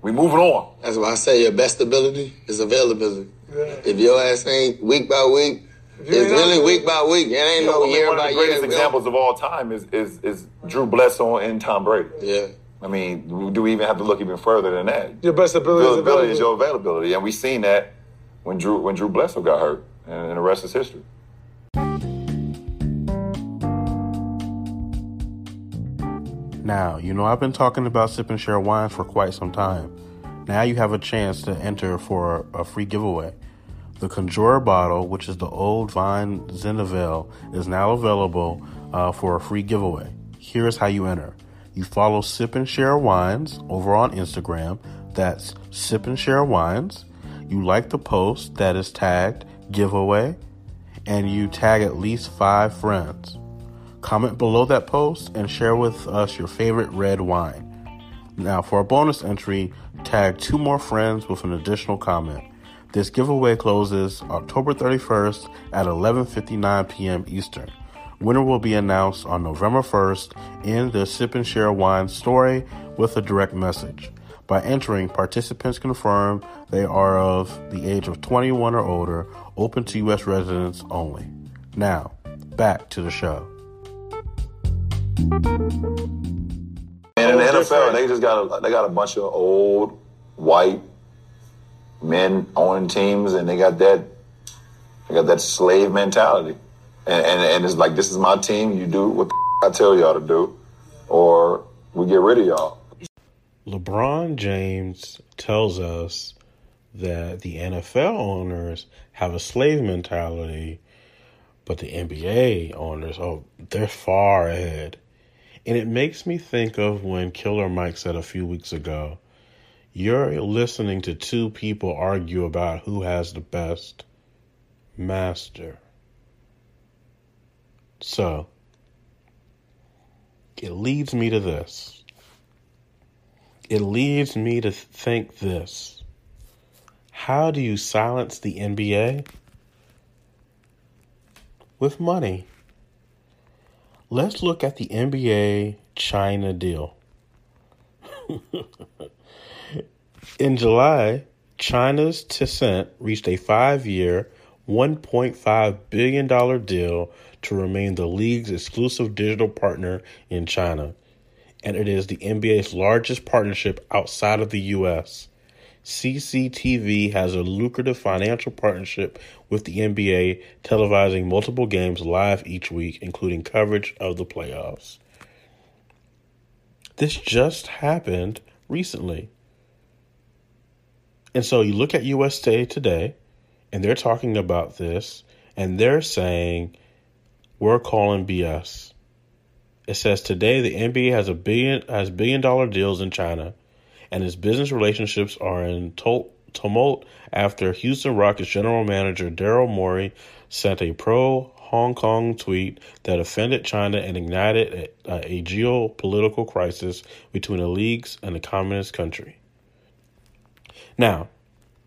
we 0.03 0.13
moving 0.13 0.39
on. 0.39 0.75
That's 0.83 0.97
why 0.97 1.11
I 1.11 1.15
say 1.17 1.43
your 1.43 1.53
best 1.53 1.81
ability 1.81 2.35
is 2.47 2.61
availability. 2.61 3.31
Yeah. 3.53 3.63
If 3.85 3.99
your 3.99 4.21
ass 4.21 4.47
ain't 4.47 4.83
week 4.83 5.09
by 5.09 5.25
week, 5.33 5.63
it's 5.99 6.31
really 6.31 6.63
week 6.63 6.87
by 6.87 7.03
week. 7.11 7.29
It 7.29 7.37
ain't 7.37 7.67
no 7.67 7.85
year 7.85 8.09
one 8.09 8.19
by 8.19 8.29
year. 8.29 8.39
One 8.39 8.47
of 8.49 8.53
the 8.53 8.63
greatest 8.63 8.65
examples 8.65 9.07
of 9.07 9.15
all 9.15 9.35
time 9.35 9.73
is 9.73 9.85
is 9.93 10.21
is 10.23 10.47
Drew 10.67 10.87
Bledsoe 10.87 11.39
and 11.39 11.61
Tom 11.61 11.85
Brady. 11.85 12.11
Yeah. 12.21 12.47
I 12.83 12.89
mean, 12.89 13.53
do 13.53 13.63
we 13.63 13.73
even 13.73 13.87
have 13.87 13.97
to 13.99 14.05
look 14.05 14.21
even 14.21 14.37
further 14.37 14.71
than 14.71 14.87
that? 14.87 15.13
Your 15.23 15.33
best 15.33 15.55
ability, 15.55 15.87
availability 15.87 16.33
is, 16.33 16.39
your 16.39 16.55
availability, 16.55 17.15
and 17.15 17.23
we've 17.23 17.35
seen 17.35 17.63
that 17.63 17.95
when 18.43 18.59
Drew 18.59 18.79
when 18.79 18.95
Drew 18.95 19.09
Bledsoe 19.09 19.43
got 19.43 19.61
hurt, 19.61 19.85
and, 20.07 20.29
and 20.29 20.37
the 20.37 20.41
rest 20.41 20.65
is 20.65 20.73
history. 20.73 21.03
Now, 26.63 26.97
you 26.97 27.15
know 27.15 27.25
I've 27.25 27.41
been 27.41 27.53
talking 27.53 27.87
about 27.87 28.11
sip 28.11 28.29
and 28.29 28.41
share 28.41 28.61
wine 28.61 28.89
for 28.89 29.05
quite 29.05 29.33
some 29.33 29.53
time. 29.53 29.97
Now 30.47 30.63
you 30.63 30.75
have 30.77 30.93
a 30.93 30.99
chance 30.99 31.43
to 31.43 31.53
enter 31.53 31.97
for 31.97 32.45
a 32.53 32.65
free 32.65 32.85
giveaway. 32.85 33.33
The 34.01 34.09
Conjurer 34.09 34.61
bottle, 34.61 35.09
which 35.09 35.29
is 35.29 35.39
the 35.39 35.49
old 35.49 35.91
Vine 35.91 36.41
Zinfandel, 36.49 37.31
is 37.55 37.67
now 37.67 37.93
available 37.93 38.67
uh, 38.93 39.13
for 39.13 39.37
a 39.37 39.41
free 39.41 39.63
giveaway. 39.63 40.13
Here's 40.39 40.77
how 40.77 40.87
you 40.87 41.07
enter. 41.07 41.35
You 41.77 41.85
follow 41.85 42.23
Sip 42.23 42.55
and 42.55 42.67
Share 42.67 42.97
Wines 42.97 43.61
over 43.69 43.95
on 43.95 44.13
Instagram. 44.13 44.79
That's 45.13 45.55
Sip 45.71 46.07
and 46.07 46.19
Share 46.19 46.43
Wines. 46.43 47.05
You 47.51 47.63
like 47.63 47.91
the 47.91 47.99
post 47.99 48.55
that 48.55 48.77
is 48.77 48.91
tagged 48.91 49.45
giveaway, 49.71 50.37
and 51.05 51.31
you 51.31 51.49
tag 51.49 51.83
at 51.83 51.99
least 51.99 52.31
five 52.31 52.75
friends. 52.75 53.37
Comment 54.01 54.39
below 54.39 54.65
that 54.65 54.87
post 54.87 55.31
and 55.37 55.51
share 55.51 55.77
with 55.77 56.09
us 56.09 56.39
your 56.39 56.49
favorite 56.49 56.89
red 56.93 57.21
wine. 57.21 57.63
Now, 58.39 58.63
for 58.63 58.81
a 58.81 58.85
bonus 58.85 59.23
entry, 59.23 59.71
tag 60.03 60.39
two 60.39 60.57
more 60.57 60.79
friends 60.79 61.29
with 61.29 61.45
an 61.45 61.53
additional 61.53 61.99
comment. 61.99 62.43
This 62.95 63.11
giveaway 63.11 63.55
closes 63.55 64.23
October 64.23 64.73
31st 64.73 65.55
at 65.75 65.85
11:59 65.85 66.89
p.m. 66.89 67.25
Eastern. 67.29 67.71
Winner 68.21 68.43
will 68.43 68.59
be 68.59 68.75
announced 68.75 69.27
on 69.27 69.43
November 69.43 69.83
1st 69.83 70.65
in 70.65 70.91
the 70.91 71.05
Sip 71.05 71.35
and 71.35 71.47
Share 71.47 71.71
Wine 71.73 72.09
story 72.09 72.65
with 72.97 73.17
a 73.17 73.23
direct 73.23 73.53
message. 73.53 74.11
By 74.47 74.63
entering, 74.63 75.09
participants 75.09 75.79
confirm 75.79 76.43
they 76.71 76.85
are 76.85 77.19
of 77.19 77.71
the 77.71 77.91
age 77.91 78.09
of 78.09 78.21
21 78.23 78.75
or 78.75 78.81
older, 78.81 79.27
open 79.57 79.85
to 79.85 79.99
U.S. 79.99 80.27
residents 80.27 80.83
only. 80.91 81.27
Now, 81.77 82.13
back 82.57 82.89
to 82.91 83.03
the 83.03 83.11
show. 83.11 83.47
And 87.19 87.31
in 87.31 87.39
the 87.39 87.45
NFL, 87.45 87.93
they 87.93 88.07
just 88.07 88.23
got 88.23 88.45
a, 88.45 88.61
they 88.61 88.71
got 88.71 88.87
a 88.87 88.89
bunch 88.89 89.17
of 89.17 89.25
old 89.25 90.01
white 90.37 90.81
men 92.01 92.47
owning 92.57 92.89
teams, 92.89 93.35
and 93.35 93.49
they 93.49 93.59
got 93.59 93.79
that 93.79 94.05
they 95.09 95.15
got 95.15 95.27
that 95.27 95.41
slave 95.41 95.93
mentality 95.93 96.57
and, 97.07 97.25
and, 97.25 97.41
and 97.41 97.65
it's 97.65 97.75
like 97.75 97.95
this 97.95 98.11
is 98.11 98.19
my 98.19 98.37
team. 98.37 98.79
You 98.79 98.87
do 98.87 99.09
what 99.09 99.31
I 99.63 99.71
tell 99.71 99.99
y'all 99.99 100.19
to 100.19 100.27
do, 100.27 100.59
or 101.09 101.65
we 101.95 102.07
get 102.07 102.21
rid 102.21 102.39
of 102.39 102.47
y'all. 102.47 102.79
LeBron 103.67 104.37
James 104.37 105.21
tells 105.37 105.81
us 105.81 106.35
that 106.95 107.41
the 107.41 107.57
NFL 107.57 108.19
owners 108.19 108.87
have 109.13 109.35
a 109.35 109.41
slave 109.41 109.83
mentality, 109.83 110.81
but 111.65 111.79
the 111.79 111.91
NBA 111.91 112.75
owners, 112.75 113.19
oh, 113.19 113.45
they're 113.71 113.89
far 113.89 114.49
ahead. 114.49 114.99
And 115.67 115.77
it 115.77 115.89
makes 115.89 116.27
me 116.27 116.39
think 116.39 116.79
of 116.79 117.03
when 117.03 117.33
Killer 117.33 117.69
Mike 117.69 117.97
said 117.97 118.15
a 118.15 118.23
few 118.23 118.47
weeks 118.47 118.73
ago, 118.73 119.19
you're 119.93 120.41
listening 120.41 121.03
to 121.03 121.15
two 121.15 121.51
people 121.51 121.93
argue 121.93 122.45
about 122.45 122.81
who 122.81 123.03
has 123.03 123.33
the 123.33 123.41
best 123.41 124.05
master. 124.97 125.79
So, 128.01 128.49
it 130.57 130.73
leads 130.73 131.15
me 131.15 131.31
to 131.31 131.41
this. 131.41 132.05
It 133.69 133.81
leads 133.81 134.37
me 134.37 134.61
to 134.61 134.71
think 134.71 135.39
this. 135.39 136.03
How 137.11 137.51
do 137.51 137.61
you 137.61 137.77
silence 137.77 138.39
the 138.39 138.59
NBA? 138.59 139.27
With 141.79 141.99
money. 141.99 142.47
Let's 144.09 144.43
look 144.43 144.63
at 144.63 144.77
the 144.77 144.87
NBA 144.87 145.77
China 145.97 146.53
deal. 146.53 146.97
In 150.39 150.57
July, 150.57 151.25
China's 151.59 152.25
Tencent 152.25 152.89
reached 153.01 153.27
a 153.27 153.37
five 153.37 153.87
year, 153.87 154.31
$1.5 154.69 155.79
billion 155.91 156.65
deal 156.65 157.11
to 157.43 157.55
remain 157.55 157.95
the 157.95 158.07
league's 158.07 158.51
exclusive 158.51 159.15
digital 159.15 159.49
partner 159.49 160.03
in 160.29 160.47
China, 160.47 160.95
and 161.63 161.77
it 161.77 161.89
is 161.89 162.07
the 162.07 162.17
NBA's 162.17 162.75
largest 162.75 163.25
partnership 163.25 163.87
outside 163.91 164.41
of 164.41 164.51
the 164.51 164.61
U.S. 164.61 165.29
CCTV 165.85 167.13
has 167.13 167.37
a 167.37 167.43
lucrative 167.43 167.97
financial 167.97 168.51
partnership 168.51 169.21
with 169.49 169.65
the 169.65 169.79
NBA, 169.79 170.43
televising 170.65 171.27
multiple 171.27 171.67
games 171.67 172.01
live 172.01 172.45
each 172.45 172.73
week, 172.73 172.99
including 173.01 173.45
coverage 173.45 173.95
of 174.01 174.17
the 174.17 174.27
playoffs. 174.27 174.99
This 176.97 177.15
just 177.15 177.69
happened 177.69 178.41
recently. 178.69 179.29
And 181.37 181.45
so 181.45 181.61
you 181.61 181.75
look 181.75 181.95
at 181.95 182.03
USA 182.03 182.65
Today, 182.65 183.15
and 183.73 183.83
they're 183.83 183.95
talking 183.95 184.37
about 184.37 184.77
this, 184.79 185.25
and 185.57 185.79
they're 185.79 186.03
saying 186.03 186.77
we're 187.59 187.81
calling 187.81 188.27
BS. 188.27 188.93
It 189.87 189.95
says 189.95 190.23
today 190.23 190.61
the 190.61 190.75
NBA 190.75 191.13
has 191.13 191.29
a 191.29 191.35
billion 191.35 191.83
has 191.89 192.11
billion 192.11 192.41
dollar 192.41 192.67
deals 192.67 193.01
in 193.01 193.11
China, 193.11 193.55
and 194.11 194.25
its 194.25 194.37
business 194.37 194.73
relationships 194.73 195.37
are 195.41 195.65
in 195.65 195.95
tumult 196.53 197.05
after 197.33 197.73
Houston 197.73 198.17
Rockets 198.17 198.49
general 198.49 198.85
manager 198.85 199.31
Daryl 199.31 199.69
Morey 199.69 200.15
sent 200.49 200.83
a 200.83 200.93
pro 200.93 201.53
Hong 201.57 201.95
Kong 201.95 202.37
tweet 202.37 202.79
that 203.03 203.19
offended 203.19 203.65
China 203.65 203.99
and 203.99 204.17
ignited 204.17 204.91
a, 205.05 205.15
a 205.27 205.43
geopolitical 205.43 206.47
crisis 206.47 207.03
between 207.33 207.59
the 207.59 207.67
leagues 207.67 208.19
and 208.23 208.37
the 208.37 208.41
communist 208.41 208.93
country. 208.93 209.37
Now, 210.97 211.29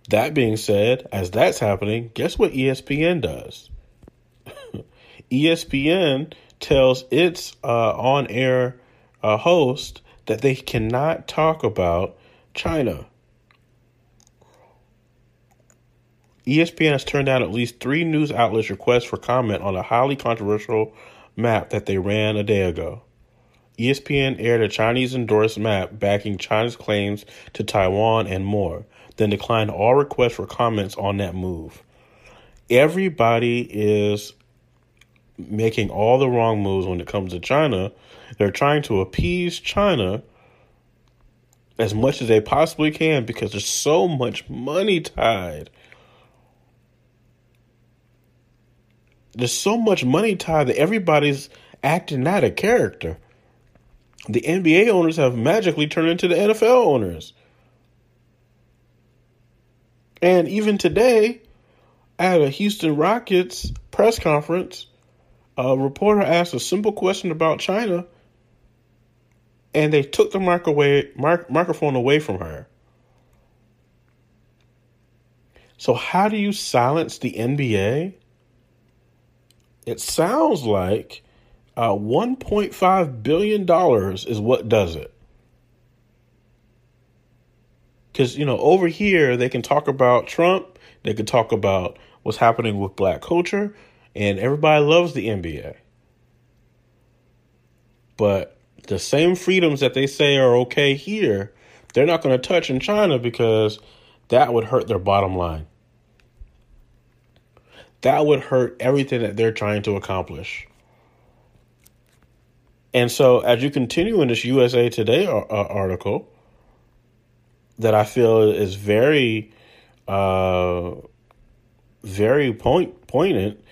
that 0.10 0.34
being 0.34 0.58
said, 0.58 1.08
as 1.12 1.32
that's 1.32 1.60
happening, 1.60 2.12
guess 2.14 2.38
what 2.38 2.52
ESPN 2.52 3.22
does? 3.22 3.70
ESPN 5.32 6.34
tells 6.60 7.06
its 7.12 7.56
uh, 7.64 7.94
on 7.94 8.28
air 8.28 8.80
uh, 9.24 9.38
host 9.38 10.02
that 10.26 10.42
they 10.42 10.56
cannot 10.56 11.28
talk 11.28 11.64
about 11.64 12.18
China. 12.54 13.06
ESPN 16.46 16.94
has 16.94 17.04
turned 17.04 17.28
down 17.28 17.44
at 17.44 17.52
least 17.52 17.80
three 17.80 18.04
news 18.04 18.32
outlets' 18.32 18.72
requests 18.72 19.04
for 19.04 19.18
comment 19.18 19.62
on 19.62 19.76
a 19.76 19.84
highly 19.84 20.16
controversial 20.16 20.94
map 21.36 21.70
that 21.70 21.86
they 21.86 21.98
ran 21.98 22.36
a 22.36 22.44
day 22.44 22.64
ago. 22.64 23.04
ESPN 23.78 24.36
aired 24.40 24.62
a 24.62 24.68
Chinese 24.68 25.14
endorsed 25.14 25.60
map 25.60 25.92
backing 25.94 26.38
China's 26.38 26.76
claims 26.76 27.26
to 27.54 27.64
Taiwan 27.64 28.28
and 28.28 28.46
more, 28.46 28.86
then 29.20 29.30
declined 29.30 29.70
all 29.70 29.96
requests 29.96 30.34
for 30.34 30.48
comments 30.48 30.96
on 30.96 31.18
that 31.18 31.36
move. 31.36 31.84
Everybody 32.70 33.62
is 33.62 34.34
making 35.38 35.90
all 35.90 36.18
the 36.20 36.30
wrong 36.30 36.64
moves 36.64 36.88
when 36.88 37.02
it 37.02 37.08
comes 37.08 37.34
to 37.34 37.40
China. 37.40 37.92
They're 38.38 38.50
trying 38.50 38.82
to 38.84 39.02
appease 39.02 39.60
China 39.60 40.24
as 41.78 41.94
much 41.94 42.22
as 42.22 42.30
they 42.30 42.40
possibly 42.40 42.92
can 42.92 43.26
because 43.26 43.52
there's 43.52 43.66
so 43.66 44.08
much 44.08 44.50
money 44.50 45.02
tied. 45.02 45.70
There's 49.34 49.54
so 49.54 49.78
much 49.78 50.06
money 50.06 50.38
tied 50.38 50.68
that 50.68 50.78
everybody's 50.78 51.50
acting 51.84 52.26
out 52.26 52.46
of 52.46 52.56
character. 52.56 53.18
The 54.30 54.42
NBA 54.42 54.90
owners 54.90 55.18
have 55.18 55.36
magically 55.36 55.88
turned 55.88 56.10
into 56.10 56.30
the 56.30 56.36
NFL 56.36 56.86
owners. 56.86 57.34
And 60.22 60.48
even 60.48 60.78
today, 60.78 61.42
at 62.18 62.42
a 62.42 62.50
Houston 62.50 62.96
Rockets 62.98 63.72
press 63.92 64.20
conference, 64.20 64.88
a 65.58 65.78
reporter 65.78 66.22
asked 66.22 66.54
a 66.54 66.60
simple 66.60 66.92
question 66.92 67.32
about 67.32 67.60
China, 67.60 68.06
and 69.74 69.94
they 69.94 70.04
took 70.04 70.32
the 70.32 70.40
mic 70.40 70.66
microphone 71.50 71.96
away 71.96 72.20
from 72.20 72.40
her. 72.40 72.68
So, 75.78 75.94
how 75.94 76.28
do 76.28 76.36
you 76.36 76.52
silence 76.52 77.20
the 77.20 77.32
NBA? 77.32 78.14
It 79.86 80.02
sounds 80.02 80.64
like 80.64 81.24
uh, 81.78 81.92
$1.5 81.92 83.24
billion 83.24 84.16
is 84.28 84.40
what 84.40 84.68
does 84.68 84.96
it. 84.96 85.14
Because, 88.12 88.38
you 88.38 88.46
know, 88.46 88.58
over 88.58 88.88
here, 88.88 89.38
they 89.38 89.50
can 89.50 89.62
talk 89.62 89.88
about 89.88 90.28
Trump, 90.28 90.80
they 91.04 91.14
can 91.14 91.26
talk 91.26 91.52
about 91.52 91.98
what's 92.24 92.38
happening 92.38 92.80
with 92.80 92.96
black 92.96 93.22
culture, 93.22 93.76
and 94.16 94.40
everybody 94.40 94.84
loves 94.84 95.14
the 95.14 95.28
NBA. 95.28 95.76
But 98.18 98.58
the 98.88 99.00
same 99.00 99.36
freedoms 99.36 99.80
that 99.80 99.94
they 99.94 100.08
say 100.08 100.38
are 100.38 100.56
okay 100.58 100.96
here, 100.96 101.54
they're 101.94 102.06
not 102.06 102.22
going 102.22 102.40
to 102.40 102.48
touch 102.48 102.70
in 102.70 102.80
China 102.80 103.18
because 103.20 103.80
that 104.30 104.54
would 104.54 104.66
hurt 104.66 104.88
their 104.88 105.00
bottom 105.00 105.36
line. 105.36 105.68
That 108.02 108.26
would 108.26 108.40
hurt 108.40 108.78
everything 108.80 109.22
that 109.22 109.38
they're 109.38 109.52
trying 109.52 109.84
to 109.84 109.96
accomplish. 109.96 110.68
And 112.94 113.12
so, 113.12 113.40
as 113.42 113.62
you 113.62 113.70
continue 113.70 114.22
in 114.22 114.30
this 114.30 114.44
USA 114.46 114.90
Today 114.90 115.28
uh, 115.28 115.44
article, 115.50 116.28
that 117.80 117.94
I 117.94 118.04
feel 118.04 118.52
is 118.52 118.76
very, 118.76 119.52
uh, 120.08 120.92
very 122.04 122.54
point 122.54 123.08
poignant. 123.08 123.64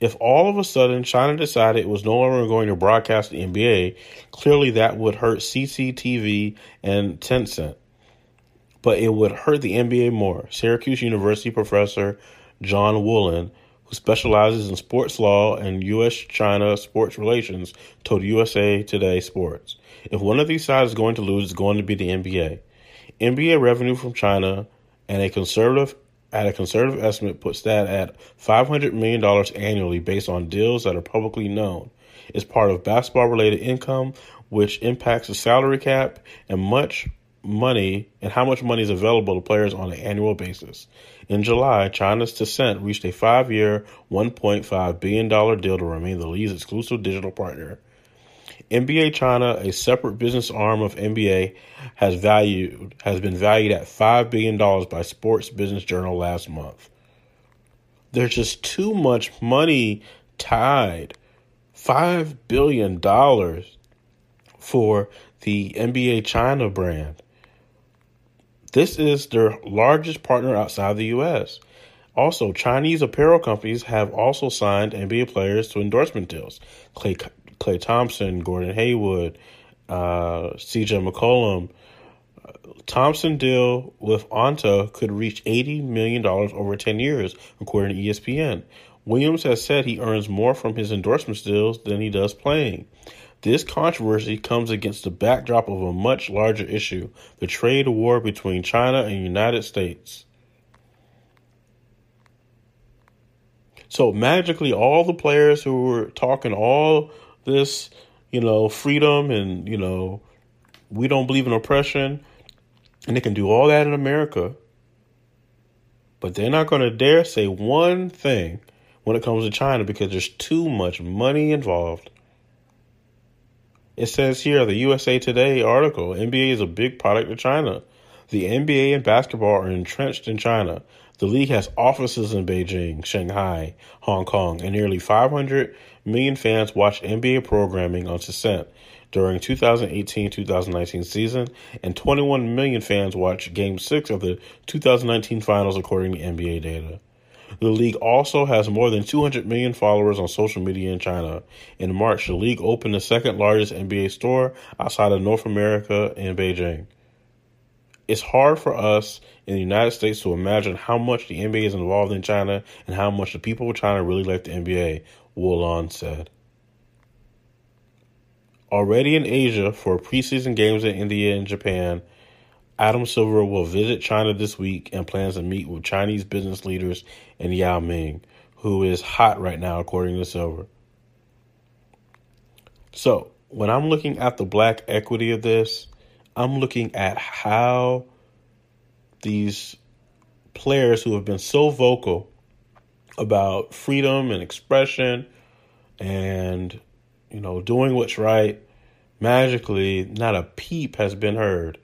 If 0.00 0.16
all 0.20 0.48
of 0.48 0.56
a 0.58 0.64
sudden 0.64 1.02
China 1.02 1.36
decided 1.36 1.84
it 1.84 1.88
was 1.88 2.04
no 2.04 2.16
longer 2.16 2.46
going 2.46 2.68
to 2.68 2.76
broadcast 2.76 3.30
the 3.30 3.42
NBA, 3.42 3.96
clearly 4.30 4.70
that 4.70 4.96
would 4.96 5.16
hurt 5.16 5.38
CCTV 5.38 6.56
and 6.84 7.20
Tencent. 7.20 7.74
But 8.80 8.98
it 8.98 9.12
would 9.12 9.32
hurt 9.32 9.60
the 9.60 9.72
NBA 9.72 10.12
more. 10.12 10.46
Syracuse 10.50 11.02
University 11.02 11.50
professor 11.50 12.18
John 12.62 13.04
Woolen 13.04 13.50
who 13.88 13.94
specializes 13.94 14.68
in 14.68 14.76
sports 14.76 15.18
law 15.18 15.56
and 15.56 15.82
U.S. 15.82 16.14
China 16.14 16.76
sports 16.76 17.16
relations, 17.16 17.72
told 18.04 18.22
USA 18.22 18.82
Today 18.82 19.20
Sports. 19.20 19.76
If 20.10 20.20
one 20.20 20.40
of 20.40 20.46
these 20.46 20.64
sides 20.64 20.90
is 20.90 20.94
going 20.94 21.14
to 21.14 21.22
lose, 21.22 21.44
it's 21.44 21.52
going 21.54 21.78
to 21.78 21.82
be 21.82 21.94
the 21.94 22.08
NBA. 22.08 22.60
NBA 23.20 23.60
revenue 23.60 23.94
from 23.94 24.12
China 24.12 24.66
and 25.08 25.22
a 25.22 25.30
conservative 25.30 25.94
at 26.32 26.46
a 26.46 26.52
conservative 26.52 27.02
estimate 27.02 27.40
puts 27.40 27.62
that 27.62 27.86
at 27.86 28.16
$500 28.38 28.92
million 28.92 29.24
annually 29.56 29.98
based 29.98 30.28
on 30.28 30.48
deals 30.48 30.84
that 30.84 30.94
are 30.94 31.02
publicly 31.02 31.48
known. 31.48 31.90
It's 32.34 32.44
part 32.44 32.70
of 32.70 32.84
basketball 32.84 33.28
related 33.28 33.60
income, 33.60 34.12
which 34.50 34.80
impacts 34.82 35.28
the 35.28 35.34
salary 35.34 35.78
cap 35.78 36.18
and 36.48 36.60
much 36.60 37.08
money 37.42 38.10
and 38.20 38.30
how 38.30 38.44
much 38.44 38.62
money 38.62 38.82
is 38.82 38.90
available 38.90 39.34
to 39.34 39.40
players 39.40 39.72
on 39.72 39.92
an 39.92 39.98
annual 39.98 40.34
basis. 40.34 40.86
In 41.28 41.42
July, 41.42 41.88
China's 41.88 42.32
Tencent 42.32 42.82
reached 42.82 43.04
a 43.04 43.12
five 43.12 43.50
year, 43.50 43.86
$1.5 44.10 45.00
billion 45.00 45.28
deal 45.28 45.78
to 45.78 45.84
remain 45.84 46.18
the 46.18 46.28
league's 46.28 46.52
exclusive 46.52 47.02
digital 47.02 47.30
partner. 47.30 47.78
NBA 48.70 49.14
China, 49.14 49.54
a 49.54 49.72
separate 49.72 50.18
business 50.18 50.50
arm 50.50 50.82
of 50.82 50.94
NBA, 50.94 51.56
has 51.94 52.14
valued 52.16 52.94
has 53.02 53.20
been 53.20 53.36
valued 53.36 53.72
at 53.72 53.88
five 53.88 54.30
billion 54.30 54.56
dollars 54.56 54.86
by 54.86 55.02
Sports 55.02 55.48
Business 55.48 55.84
Journal 55.84 56.16
last 56.16 56.48
month. 56.48 56.90
There's 58.12 58.34
just 58.34 58.62
too 58.62 58.94
much 58.94 59.30
money 59.40 60.02
tied. 60.36 61.14
Five 61.72 62.48
billion 62.48 63.00
dollars 63.00 63.76
for 64.58 65.08
the 65.40 65.74
NBA 65.76 66.26
China 66.26 66.68
brand. 66.68 67.22
This 68.72 68.98
is 68.98 69.28
their 69.28 69.58
largest 69.64 70.22
partner 70.22 70.54
outside 70.54 70.96
the 70.96 71.06
U.S. 71.06 71.58
Also, 72.14 72.52
Chinese 72.52 73.00
apparel 73.00 73.38
companies 73.38 73.84
have 73.84 74.12
also 74.12 74.48
signed 74.48 74.92
NBA 74.92 75.32
players 75.32 75.68
to 75.68 75.80
endorsement 75.80 76.28
deals. 76.28 76.58
Klay, 76.96 77.30
Klay 77.58 77.80
Thompson, 77.80 78.40
Gordon 78.40 78.74
Hayward, 78.74 79.38
uh, 79.88 80.50
CJ 80.56 81.10
McCollum. 81.10 81.70
Thompson 82.86 83.36
deal 83.36 83.92
with 83.98 84.28
Anta 84.30 84.90
could 84.92 85.12
reach 85.12 85.44
$80 85.44 85.84
million 85.84 86.24
over 86.26 86.76
10 86.76 86.98
years, 86.98 87.34
according 87.60 87.96
to 87.96 88.02
ESPN. 88.02 88.62
Williams 89.04 89.42
has 89.42 89.62
said 89.62 89.84
he 89.84 90.00
earns 90.00 90.28
more 90.28 90.54
from 90.54 90.76
his 90.76 90.92
endorsement 90.92 91.42
deals 91.44 91.82
than 91.82 92.00
he 92.00 92.10
does 92.10 92.34
playing. 92.34 92.86
This 93.40 93.62
controversy 93.62 94.36
comes 94.36 94.70
against 94.70 95.04
the 95.04 95.10
backdrop 95.10 95.68
of 95.68 95.80
a 95.80 95.92
much 95.92 96.28
larger 96.28 96.64
issue 96.64 97.10
the 97.38 97.46
trade 97.46 97.86
war 97.88 98.20
between 98.20 98.62
China 98.62 99.02
and 99.02 99.22
United 99.22 99.62
States. 99.62 100.24
So 103.88 104.12
magically, 104.12 104.72
all 104.72 105.04
the 105.04 105.14
players 105.14 105.62
who 105.62 105.84
were 105.84 106.06
talking 106.10 106.52
all 106.52 107.10
this, 107.48 107.90
you 108.30 108.40
know, 108.40 108.68
freedom 108.68 109.30
and, 109.30 109.68
you 109.68 109.76
know, 109.76 110.20
we 110.90 111.08
don't 111.08 111.26
believe 111.26 111.46
in 111.46 111.52
oppression, 111.52 112.24
and 113.06 113.16
they 113.16 113.20
can 113.20 113.34
do 113.34 113.50
all 113.50 113.68
that 113.68 113.86
in 113.86 113.92
America, 113.92 114.54
but 116.20 116.34
they're 116.34 116.50
not 116.50 116.66
going 116.66 116.82
to 116.82 116.90
dare 116.90 117.24
say 117.24 117.46
one 117.46 118.10
thing 118.10 118.60
when 119.04 119.16
it 119.16 119.22
comes 119.22 119.44
to 119.44 119.50
China 119.50 119.84
because 119.84 120.10
there's 120.10 120.28
too 120.28 120.68
much 120.68 121.00
money 121.00 121.52
involved. 121.52 122.10
It 123.96 124.06
says 124.06 124.40
here, 124.40 124.64
the 124.64 124.74
USA 124.74 125.18
Today 125.18 125.62
article 125.62 126.10
NBA 126.10 126.52
is 126.52 126.60
a 126.60 126.66
big 126.66 126.98
product 126.98 127.30
of 127.30 127.38
China. 127.38 127.82
The 128.30 128.44
NBA 128.44 128.94
and 128.94 129.02
basketball 129.02 129.62
are 129.62 129.70
entrenched 129.70 130.28
in 130.28 130.36
China. 130.36 130.82
The 131.16 131.24
league 131.24 131.48
has 131.48 131.70
offices 131.78 132.34
in 132.34 132.44
Beijing, 132.44 133.02
Shanghai, 133.02 133.74
Hong 134.00 134.26
Kong, 134.26 134.60
and 134.60 134.72
nearly 134.72 134.98
500 134.98 135.74
million 136.04 136.36
fans 136.36 136.74
watch 136.74 137.00
NBA 137.00 137.44
programming 137.44 138.06
on 138.06 138.18
Tencent 138.18 138.66
during 139.12 139.40
2018-2019 139.40 141.06
season, 141.06 141.48
and 141.82 141.96
21 141.96 142.54
million 142.54 142.82
fans 142.82 143.16
watch 143.16 143.54
Game 143.54 143.78
6 143.78 144.10
of 144.10 144.20
the 144.20 144.38
2019 144.66 145.40
finals 145.40 145.78
according 145.78 146.12
to 146.12 146.18
NBA 146.18 146.60
data. 146.60 147.00
The 147.60 147.68
league 147.68 147.96
also 147.96 148.44
has 148.44 148.68
more 148.68 148.90
than 148.90 149.04
200 149.04 149.46
million 149.46 149.72
followers 149.72 150.18
on 150.18 150.28
social 150.28 150.60
media 150.60 150.92
in 150.92 150.98
China. 150.98 151.42
In 151.78 151.94
March, 151.94 152.26
the 152.26 152.34
league 152.34 152.60
opened 152.60 152.94
the 152.94 153.00
second 153.00 153.38
largest 153.38 153.72
NBA 153.72 154.10
store 154.10 154.52
outside 154.78 155.12
of 155.12 155.22
North 155.22 155.46
America 155.46 156.12
in 156.14 156.36
Beijing. 156.36 156.86
It's 158.08 158.22
hard 158.22 158.58
for 158.58 158.74
us 158.74 159.20
in 159.46 159.54
the 159.54 159.60
United 159.60 159.90
States 159.90 160.22
to 160.22 160.32
imagine 160.32 160.76
how 160.76 160.96
much 160.96 161.28
the 161.28 161.40
NBA 161.40 161.66
is 161.66 161.74
involved 161.74 162.10
in 162.10 162.22
China 162.22 162.64
and 162.86 162.96
how 162.96 163.10
much 163.10 163.34
the 163.34 163.38
people 163.38 163.68
of 163.68 163.76
China 163.76 164.02
really 164.02 164.24
like 164.24 164.44
the 164.44 164.52
NBA, 164.52 165.04
Woolen 165.34 165.90
said. 165.90 166.30
Already 168.72 169.14
in 169.14 169.26
Asia 169.26 169.72
for 169.72 169.98
preseason 169.98 170.56
games 170.56 170.84
in 170.84 170.94
India 170.94 171.36
and 171.36 171.46
Japan, 171.46 172.00
Adam 172.78 173.04
Silver 173.04 173.44
will 173.44 173.66
visit 173.66 174.00
China 174.00 174.32
this 174.32 174.58
week 174.58 174.88
and 174.92 175.06
plans 175.06 175.34
to 175.34 175.42
meet 175.42 175.68
with 175.68 175.82
Chinese 175.82 176.24
business 176.24 176.64
leaders 176.64 177.04
and 177.38 177.54
Yao 177.54 177.80
Ming, 177.80 178.22
who 178.56 178.84
is 178.84 179.02
hot 179.02 179.38
right 179.40 179.58
now, 179.58 179.80
according 179.80 180.16
to 180.16 180.24
Silver. 180.24 180.66
So, 182.92 183.32
when 183.48 183.68
I'm 183.68 183.88
looking 183.88 184.18
at 184.18 184.36
the 184.36 184.44
black 184.44 184.82
equity 184.88 185.32
of 185.32 185.42
this, 185.42 185.87
I'm 186.38 186.58
looking 186.58 186.94
at 186.94 187.18
how 187.18 188.04
these 189.22 189.76
players 190.54 191.02
who 191.02 191.14
have 191.14 191.24
been 191.24 191.38
so 191.38 191.70
vocal 191.70 192.30
about 193.18 193.74
freedom 193.74 194.30
and 194.30 194.42
expression 194.42 195.26
and 195.98 196.80
you 197.30 197.40
know 197.40 197.60
doing 197.60 197.94
what's 197.94 198.18
right 198.18 198.62
magically 199.18 200.04
not 200.04 200.36
a 200.36 200.44
peep 200.44 200.94
has 200.96 201.16
been 201.16 201.34
heard 201.34 201.78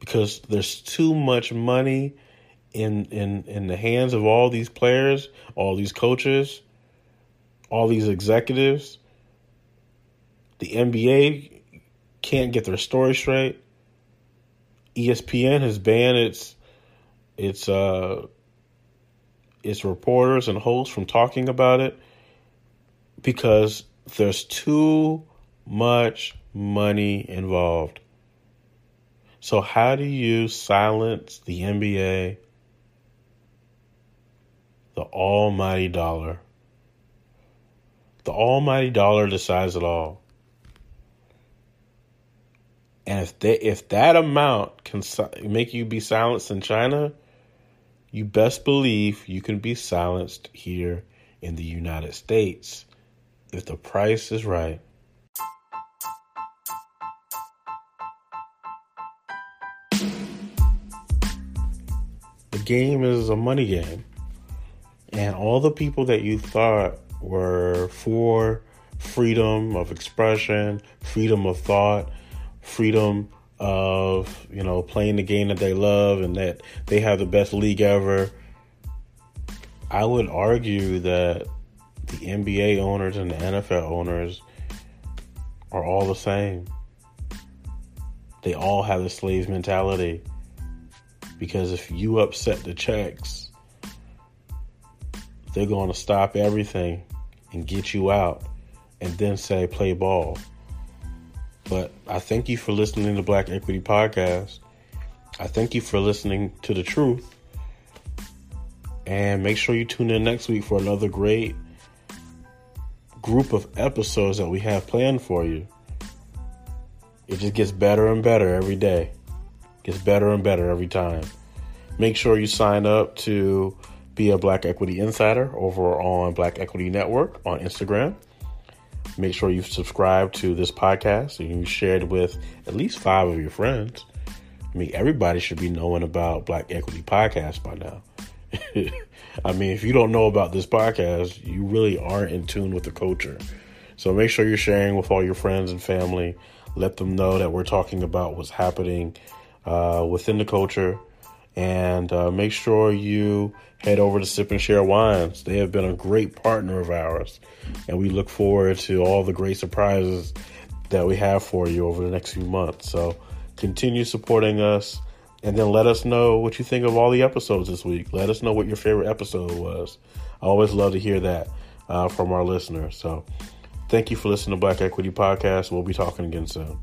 because 0.00 0.40
there's 0.48 0.80
too 0.80 1.14
much 1.14 1.52
money 1.52 2.14
in 2.72 3.06
in 3.06 3.44
in 3.46 3.66
the 3.66 3.76
hands 3.76 4.14
of 4.14 4.24
all 4.24 4.50
these 4.50 4.68
players, 4.68 5.28
all 5.54 5.76
these 5.76 5.92
coaches, 5.92 6.62
all 7.70 7.88
these 7.88 8.08
executives. 8.08 8.98
The 10.58 10.68
NBA 10.68 11.55
can't 12.26 12.52
get 12.52 12.64
their 12.64 12.76
story 12.76 13.14
straight. 13.14 13.62
ESPN 14.96 15.60
has 15.60 15.78
banned 15.78 16.18
its 16.18 16.56
its 17.36 17.68
uh, 17.68 18.26
its 19.62 19.84
reporters 19.84 20.48
and 20.48 20.58
hosts 20.58 20.92
from 20.92 21.06
talking 21.06 21.48
about 21.48 21.80
it 21.80 21.96
because 23.22 23.84
there's 24.16 24.42
too 24.44 25.22
much 25.64 26.34
money 26.52 27.24
involved. 27.30 28.00
So 29.38 29.60
how 29.60 29.94
do 29.94 30.04
you 30.04 30.48
silence 30.48 31.40
the 31.44 31.60
NBA, 31.60 32.38
the 34.96 35.02
almighty 35.02 35.88
dollar? 35.88 36.40
The 38.24 38.32
almighty 38.32 38.90
dollar 38.90 39.28
decides 39.28 39.76
it 39.76 39.84
all. 39.84 40.25
And 43.06 43.20
if 43.20 43.38
they, 43.38 43.54
if 43.54 43.88
that 43.90 44.16
amount 44.16 44.82
can 44.82 45.02
make 45.42 45.72
you 45.72 45.84
be 45.84 46.00
silenced 46.00 46.50
in 46.50 46.60
China, 46.60 47.12
you 48.10 48.24
best 48.24 48.64
believe 48.64 49.28
you 49.28 49.40
can 49.40 49.60
be 49.60 49.74
silenced 49.74 50.48
here 50.52 51.04
in 51.40 51.54
the 51.54 51.62
United 51.62 52.14
States 52.14 52.84
if 53.52 53.64
the 53.64 53.76
price 53.76 54.32
is 54.32 54.44
right. 54.44 54.80
The 62.50 62.62
game 62.64 63.04
is 63.04 63.28
a 63.28 63.36
money 63.36 63.66
game. 63.66 64.04
And 65.12 65.36
all 65.36 65.60
the 65.60 65.70
people 65.70 66.06
that 66.06 66.22
you 66.22 66.38
thought 66.38 66.98
were 67.22 67.88
for 67.88 68.62
freedom 68.98 69.76
of 69.76 69.92
expression, 69.92 70.82
freedom 71.00 71.46
of 71.46 71.58
thought, 71.60 72.10
freedom 72.66 73.28
of, 73.58 74.46
you 74.50 74.62
know, 74.62 74.82
playing 74.82 75.16
the 75.16 75.22
game 75.22 75.48
that 75.48 75.58
they 75.58 75.72
love 75.72 76.20
and 76.20 76.36
that 76.36 76.62
they 76.86 77.00
have 77.00 77.18
the 77.18 77.26
best 77.26 77.54
league 77.54 77.80
ever. 77.80 78.30
I 79.90 80.04
would 80.04 80.28
argue 80.28 80.98
that 81.00 81.46
the 82.06 82.16
NBA 82.16 82.78
owners 82.78 83.16
and 83.16 83.30
the 83.30 83.36
NFL 83.36 83.82
owners 83.90 84.42
are 85.72 85.84
all 85.84 86.06
the 86.06 86.14
same. 86.14 86.66
They 88.42 88.54
all 88.54 88.82
have 88.82 89.02
the 89.02 89.10
slave 89.10 89.48
mentality. 89.48 90.22
Because 91.38 91.72
if 91.72 91.90
you 91.90 92.18
upset 92.18 92.58
the 92.64 92.74
checks, 92.74 93.50
they're 95.54 95.66
going 95.66 95.88
to 95.88 95.98
stop 95.98 96.36
everything 96.36 97.02
and 97.52 97.66
get 97.66 97.94
you 97.94 98.10
out 98.10 98.42
and 99.00 99.16
then 99.18 99.36
say, 99.36 99.66
play 99.66 99.92
ball. 99.92 100.38
But 101.68 101.90
I 102.06 102.20
thank 102.20 102.48
you 102.48 102.56
for 102.56 102.72
listening 102.72 103.16
to 103.16 103.22
Black 103.22 103.48
Equity 103.50 103.80
Podcast. 103.80 104.60
I 105.38 105.46
thank 105.48 105.74
you 105.74 105.80
for 105.80 105.98
listening 105.98 106.52
to 106.62 106.74
the 106.74 106.82
truth. 106.82 107.34
And 109.06 109.42
make 109.42 109.56
sure 109.56 109.74
you 109.74 109.84
tune 109.84 110.10
in 110.10 110.24
next 110.24 110.48
week 110.48 110.64
for 110.64 110.78
another 110.78 111.08
great 111.08 111.54
group 113.22 113.52
of 113.52 113.66
episodes 113.76 114.38
that 114.38 114.48
we 114.48 114.60
have 114.60 114.86
planned 114.86 115.22
for 115.22 115.44
you. 115.44 115.66
It 117.26 117.40
just 117.40 117.54
gets 117.54 117.72
better 117.72 118.06
and 118.06 118.22
better 118.22 118.54
every 118.54 118.76
day. 118.76 119.10
Gets 119.82 119.98
better 119.98 120.28
and 120.28 120.42
better 120.42 120.70
every 120.70 120.86
time. 120.86 121.24
Make 121.98 122.16
sure 122.16 122.38
you 122.38 122.46
sign 122.46 122.86
up 122.86 123.16
to 123.16 123.76
be 124.14 124.30
a 124.30 124.38
Black 124.38 124.64
Equity 124.64 125.00
Insider 125.00 125.50
over 125.56 126.00
on 126.00 126.34
Black 126.34 126.58
Equity 126.58 126.90
Network 126.90 127.40
on 127.44 127.60
Instagram. 127.60 128.14
Make 129.18 129.34
sure 129.34 129.50
you 129.50 129.62
subscribe 129.62 130.32
to 130.34 130.54
this 130.54 130.70
podcast 130.70 131.40
and 131.40 131.60
you 131.60 131.64
share 131.64 131.96
it 131.96 132.08
with 132.08 132.36
at 132.66 132.74
least 132.74 132.98
five 132.98 133.28
of 133.28 133.40
your 133.40 133.50
friends. 133.50 134.04
I 134.28 134.78
mean, 134.78 134.90
everybody 134.92 135.40
should 135.40 135.58
be 135.58 135.70
knowing 135.70 136.02
about 136.02 136.44
Black 136.46 136.66
Equity 136.70 137.02
Podcast 137.02 137.62
by 137.62 137.74
now. 137.74 138.02
I 139.44 139.52
mean, 139.52 139.70
if 139.70 139.84
you 139.84 139.92
don't 139.92 140.12
know 140.12 140.26
about 140.26 140.52
this 140.52 140.66
podcast, 140.66 141.44
you 141.46 141.64
really 141.64 141.98
aren't 141.98 142.32
in 142.32 142.46
tune 142.46 142.74
with 142.74 142.84
the 142.84 142.90
culture. 142.90 143.38
So 143.96 144.12
make 144.12 144.30
sure 144.30 144.46
you're 144.46 144.56
sharing 144.56 144.96
with 144.96 145.10
all 145.10 145.24
your 145.24 145.34
friends 145.34 145.70
and 145.70 145.82
family. 145.82 146.36
Let 146.74 146.98
them 146.98 147.16
know 147.16 147.38
that 147.38 147.52
we're 147.52 147.64
talking 147.64 148.02
about 148.02 148.36
what's 148.36 148.50
happening 148.50 149.16
uh, 149.64 150.06
within 150.08 150.38
the 150.38 150.44
culture. 150.44 150.98
And 151.56 152.12
uh, 152.12 152.30
make 152.30 152.52
sure 152.52 152.92
you 152.92 153.54
head 153.78 153.98
over 153.98 154.20
to 154.20 154.26
Sip 154.26 154.50
and 154.50 154.60
Share 154.60 154.82
Wines. 154.82 155.44
They 155.44 155.58
have 155.58 155.72
been 155.72 155.84
a 155.84 155.94
great 155.94 156.36
partner 156.42 156.80
of 156.80 156.90
ours. 156.90 157.40
And 157.88 157.98
we 157.98 158.10
look 158.10 158.28
forward 158.28 158.78
to 158.80 159.02
all 159.02 159.24
the 159.24 159.32
great 159.32 159.56
surprises 159.56 160.34
that 160.90 161.06
we 161.06 161.16
have 161.16 161.42
for 161.42 161.68
you 161.68 161.86
over 161.86 162.04
the 162.04 162.10
next 162.10 162.34
few 162.34 162.44
months. 162.44 162.90
So 162.90 163.16
continue 163.56 164.04
supporting 164.04 164.60
us. 164.60 164.98
And 165.42 165.56
then 165.56 165.70
let 165.70 165.86
us 165.86 166.04
know 166.04 166.38
what 166.38 166.58
you 166.58 166.64
think 166.64 166.84
of 166.84 166.96
all 166.96 167.10
the 167.10 167.22
episodes 167.22 167.68
this 167.68 167.84
week. 167.84 168.12
Let 168.12 168.30
us 168.30 168.42
know 168.42 168.52
what 168.52 168.66
your 168.66 168.76
favorite 168.76 169.08
episode 169.08 169.52
was. 169.52 169.98
I 170.42 170.46
always 170.46 170.72
love 170.72 170.92
to 170.92 170.98
hear 170.98 171.20
that 171.20 171.48
uh, 171.88 172.08
from 172.08 172.32
our 172.32 172.44
listeners. 172.44 172.96
So 172.96 173.24
thank 173.88 174.10
you 174.10 174.16
for 174.16 174.28
listening 174.28 174.56
to 174.56 174.60
Black 174.60 174.80
Equity 174.80 175.10
Podcast. 175.10 175.70
We'll 175.70 175.82
be 175.82 175.94
talking 175.94 176.24
again 176.24 176.46
soon. 176.46 176.78